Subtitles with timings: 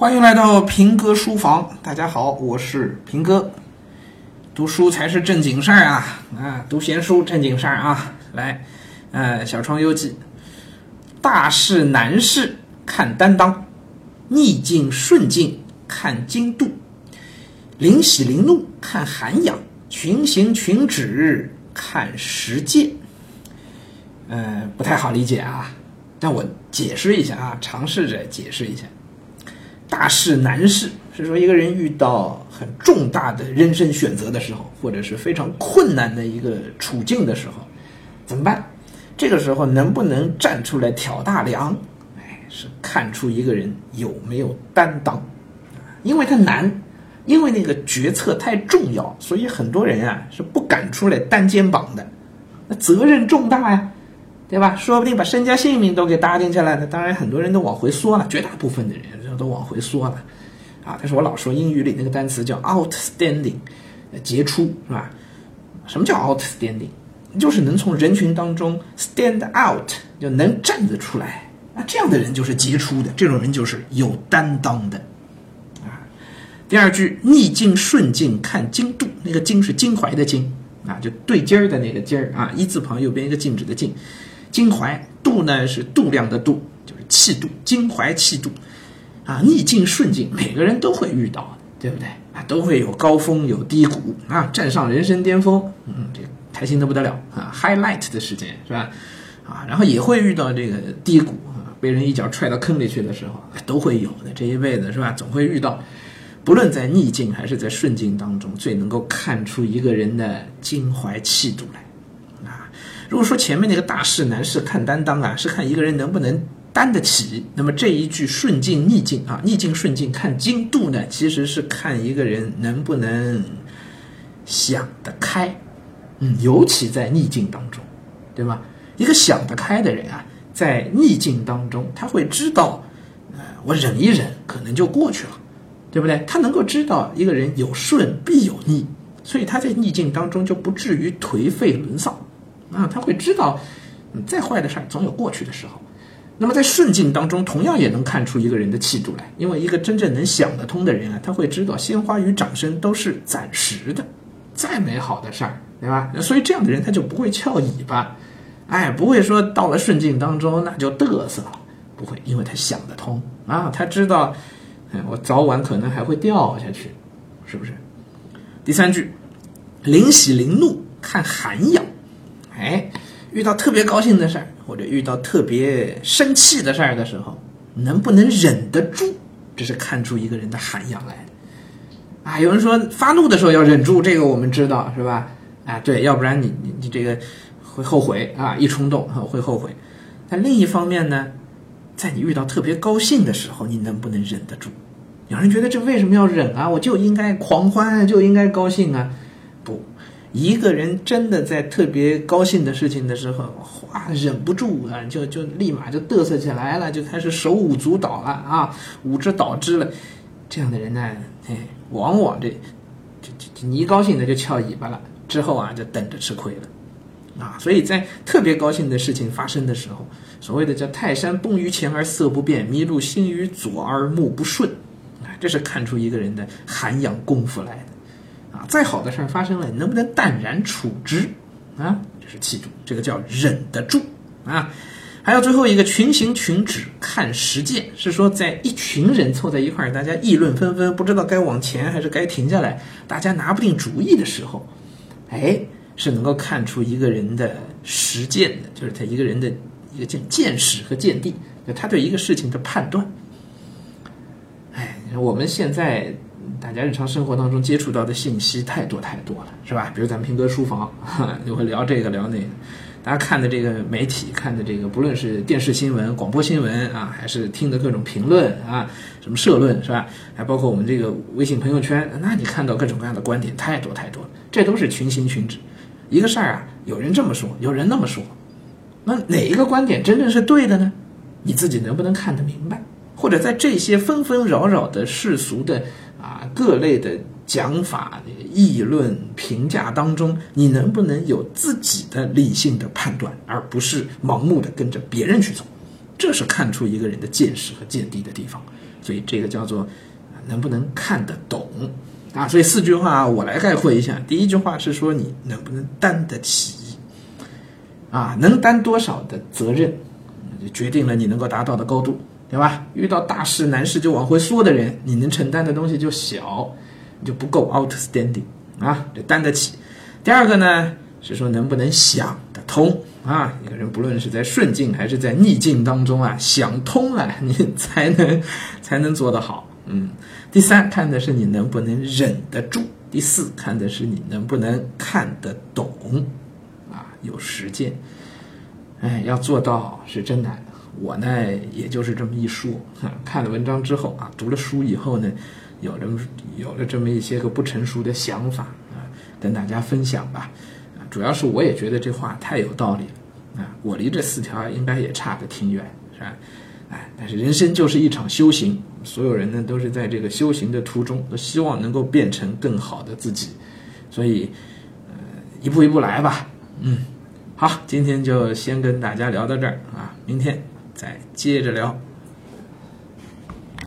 [0.00, 3.52] 欢迎来到平哥书房，大家好，我是平哥。
[4.54, 6.64] 读书才是正经事儿啊啊！
[6.70, 8.14] 读闲书正经事儿啊！
[8.32, 8.64] 来，
[9.12, 10.16] 呃，小窗幽记，
[11.20, 13.66] 大事难事看担当，
[14.28, 16.70] 逆境顺境看精度，
[17.76, 19.58] 灵喜灵怒看涵养，
[19.90, 22.90] 群行群止看实践。
[24.30, 25.70] 呃，不太好理解啊，
[26.18, 28.84] 但我解释一下啊，尝试着解释一下。
[29.90, 37.54] 大事难事是说一个人遇到很重大的人生选择的时候，或者是非常困难的一个处境的时候，
[38.24, 38.64] 怎么办？
[39.16, 41.76] 这个时候能不能站出来挑大梁？
[42.16, 45.22] 哎，是看出一个人有没有担当。
[46.02, 46.80] 因为他难，
[47.26, 52.06] 因为那个决策太重要，所以很多人啊是不敢出来担肩膀的。
[52.68, 53.90] 那责任重大呀，
[54.48, 54.74] 对吧？
[54.76, 56.76] 说不定把身家性命都给搭进去了。
[56.76, 59.04] 那当然很多人都往回缩了，绝大部分的人。
[59.40, 60.22] 都往回缩了，
[60.84, 60.98] 啊！
[61.00, 63.54] 但是我老说英语里那个单词叫 outstanding，
[64.22, 65.10] 杰出是吧？
[65.86, 66.90] 什么叫 outstanding？
[67.38, 71.50] 就是能从人群当中 stand out，就能站得出来。
[71.74, 74.98] 那这样的人就是杰出的，这种人就是有担当的，
[75.84, 76.02] 啊。
[76.68, 80.52] 第二句逆境顺境看精度，那个精是襟怀的襟
[80.86, 83.94] 啊，就对襟儿的那个襟儿啊，一字旁右边一个静止的静，
[84.50, 88.50] 襟怀度呢是度量的度，就是气度，襟怀气度。
[89.30, 92.08] 啊，逆境顺境，每个人都会遇到，对不对？
[92.34, 96.20] 啊，都会有高峰有低谷啊，站上人生巅峰，嗯，这
[96.52, 98.90] 开心的不得了啊，highlight 的时间是吧？
[99.46, 104.32] 啊，然后也会遇到这个低谷啊，被人一脚踹到坑里去的时候，都会有的。
[104.34, 105.80] 这一辈子是吧，总会遇到。
[106.42, 112.68] 不论在逆境还是在顺境当中，最能够看出一个人的襟怀气度来啊。
[113.08, 116.42] 如果说前面那个大事难事看担当啊，是看一个人能不能。
[116.72, 123.42] 担得起，那么这一句顺境逆境啊，逆境顺境看精度呢，其实是看一个人能不能
[124.46, 125.60] 想得开，
[126.20, 127.82] 嗯，尤其在逆境当中，
[128.34, 128.62] 对吧？
[128.96, 132.84] 一个想得开的人啊，在逆境当中，他会知道，
[133.32, 135.30] 呃，我忍一忍，可能就过去了，
[135.90, 136.24] 对不对？
[136.26, 138.86] 他能够知道一个人有顺必有逆，
[139.24, 142.14] 所以他在逆境当中就不至于颓废沦丧
[142.72, 143.58] 啊，他会知道，
[144.12, 145.80] 嗯，再坏的事儿总有过去的时候。
[146.42, 154.02] 那么在顺境当中，同样也能看出一个人的气度来，因为一个真正能想得通的人啊，他会知道鲜花与掌声都是暂时的，
[154.54, 156.10] 再美好的事儿，对吧？
[156.22, 158.16] 所以这样的人他就不会翘尾巴，
[158.68, 161.52] 哎，不会说到了顺境当中那就嘚瑟了，
[161.94, 164.34] 不会，因为他想得通啊，他知道，
[164.94, 166.90] 哎，我早晚可能还会掉下去，
[167.44, 167.74] 是不是？
[168.64, 169.12] 第三句，
[169.82, 171.84] 临喜临怒看涵养，
[172.58, 172.90] 哎。
[173.32, 177.36] 遇到特别高兴的事儿，或者遇到特别生气的事儿的时候，
[177.74, 179.04] 能不能忍得住，
[179.56, 181.26] 这是看出一个人的涵养来。
[182.22, 185.32] 啊，有人说发怒的时候要忍住，这个我们知道是吧？
[185.64, 187.18] 啊，对，要不然你你你这个
[187.64, 189.74] 会后悔啊，一冲动会后悔。
[190.28, 191.26] 但另一方面呢，
[191.96, 194.70] 在你遇到特别高兴的时候，你能不能忍得住？
[195.26, 196.68] 有人觉得这为什么要忍啊？
[196.68, 199.10] 我就应该狂欢，就应该高兴啊？
[199.64, 199.82] 不。
[200.32, 209.88] 一个人真的在特别高兴的事情的时候，哗，忍不住啊，就就立马就嘚瑟起来了，就开始手舞足蹈了啊，舞之蹈之了。
[210.48, 211.00] 这样的人呢，
[211.48, 211.56] 哎，
[211.90, 212.48] 往往这，
[213.20, 220.06] 这这你一高兴呢就翘尾巴了，之后啊就等着吃亏了，啊，所以在特别高兴的事情发生的时候，
[220.40, 224.70] 所谓的叫泰山崩于前而色不变，麋鹿行于左而目不顺，
[225.24, 227.89] 啊，这是看出一个人的涵养功夫来的。
[228.68, 231.28] 再好的事儿发生了，你能不能淡然处之？
[231.78, 234.00] 啊，这是气度，这个叫忍得住
[234.44, 234.70] 啊。
[235.22, 244.66] 还有最后一个群行群止看实践，是说在一群人凑在一块儿，大家议论纷纷，不知道该往前还是该停下来，大家拿不定主意的时候，
[245.30, 245.60] 哎，
[245.96, 249.50] 是能够看出一个人的实践的，就是他一个人的
[249.94, 251.34] 一个见见识和见地，
[251.74, 253.10] 他对一个事情的判断。
[254.74, 256.14] 哎，我们现在。
[256.60, 259.90] 大家日常生活当中接触到的信息太多太多了，是吧？
[259.94, 260.92] 比如咱们平哥书房
[261.46, 262.44] 就会聊这个聊那个，
[263.02, 268.88] 大家看的这个媒体看的这个，不论是电视新闻、广播新闻啊，还是听的各种评论啊，
[269.22, 270.06] 什么社论是吧？
[270.34, 275.56] 还包括我们这个微信朋友圈，那你看到各种各样的观点太多太多了，这都是群星群止。
[276.10, 278.22] 一个事儿啊，有人这么说，有人那么说，
[279.04, 280.92] 那哪一个观点真正是对的呢？
[281.42, 282.82] 你自己能不能看得明白？
[283.16, 285.82] 或者在这些纷纷扰扰的世俗的。
[286.22, 288.22] 啊，各类的讲法、
[288.52, 295.64] 议论、评价当中，你能不能有自己的理性的判断，而不是盲目的跟着别人去走？
[296.18, 298.62] 这是看出一个人的见识和见地的地方。
[299.02, 299.86] 所以这个叫做
[300.46, 301.66] 能不能看得懂
[302.34, 302.46] 啊？
[302.46, 304.20] 所以四句话我来概括一下。
[304.28, 306.96] 第一句话是说你能不能担得起
[308.10, 308.36] 啊？
[308.38, 309.94] 能担多少的责任，
[310.62, 312.20] 就决定了你能够达到的高度，
[312.50, 312.84] 对吧？
[312.94, 316.74] 遇到大事难事就往回缩的人，你能承担的东西就小，
[317.20, 318.42] 你就不够 outstanding
[318.80, 319.74] 啊，就担得起。
[320.24, 323.54] 第二个呢是说能不能想得通啊？
[323.64, 328.42] 一个人不论是在顺境还是在逆境当中啊，想通了，你才能
[328.82, 329.68] 才能做得好。
[329.86, 330.10] 嗯，
[330.50, 332.82] 第三看的是你能不能忍得住，
[333.12, 335.94] 第四看的是你能不能看得懂
[336.92, 337.92] 啊，有实践。
[339.00, 340.62] 哎，要做到是真难。
[340.98, 342.70] 我呢，也就是这么一说。
[343.24, 345.30] 看了文章之后啊，读了书以后呢，
[345.80, 346.06] 有了
[346.56, 349.06] 有了这么一些个不成熟的想法啊。
[349.40, 350.50] 跟大家分享吧，
[350.98, 353.04] 啊，主要是我也觉得这话太有道理
[353.56, 355.82] 了，啊，我离这四条应该也差得挺远，
[356.12, 356.36] 是吧？
[356.90, 363.50] 哎，但是人生就是一场修行，所有人呢都是在这个修行的途中，都希望能够变成更好的自己，
[364.10, 364.50] 所以，
[365.08, 365.14] 呃，
[365.62, 366.48] 一步一步来吧，
[366.80, 366.98] 嗯，
[367.56, 370.62] 好，今天就先跟大家聊到这儿啊，明天
[371.00, 371.98] 再接着聊。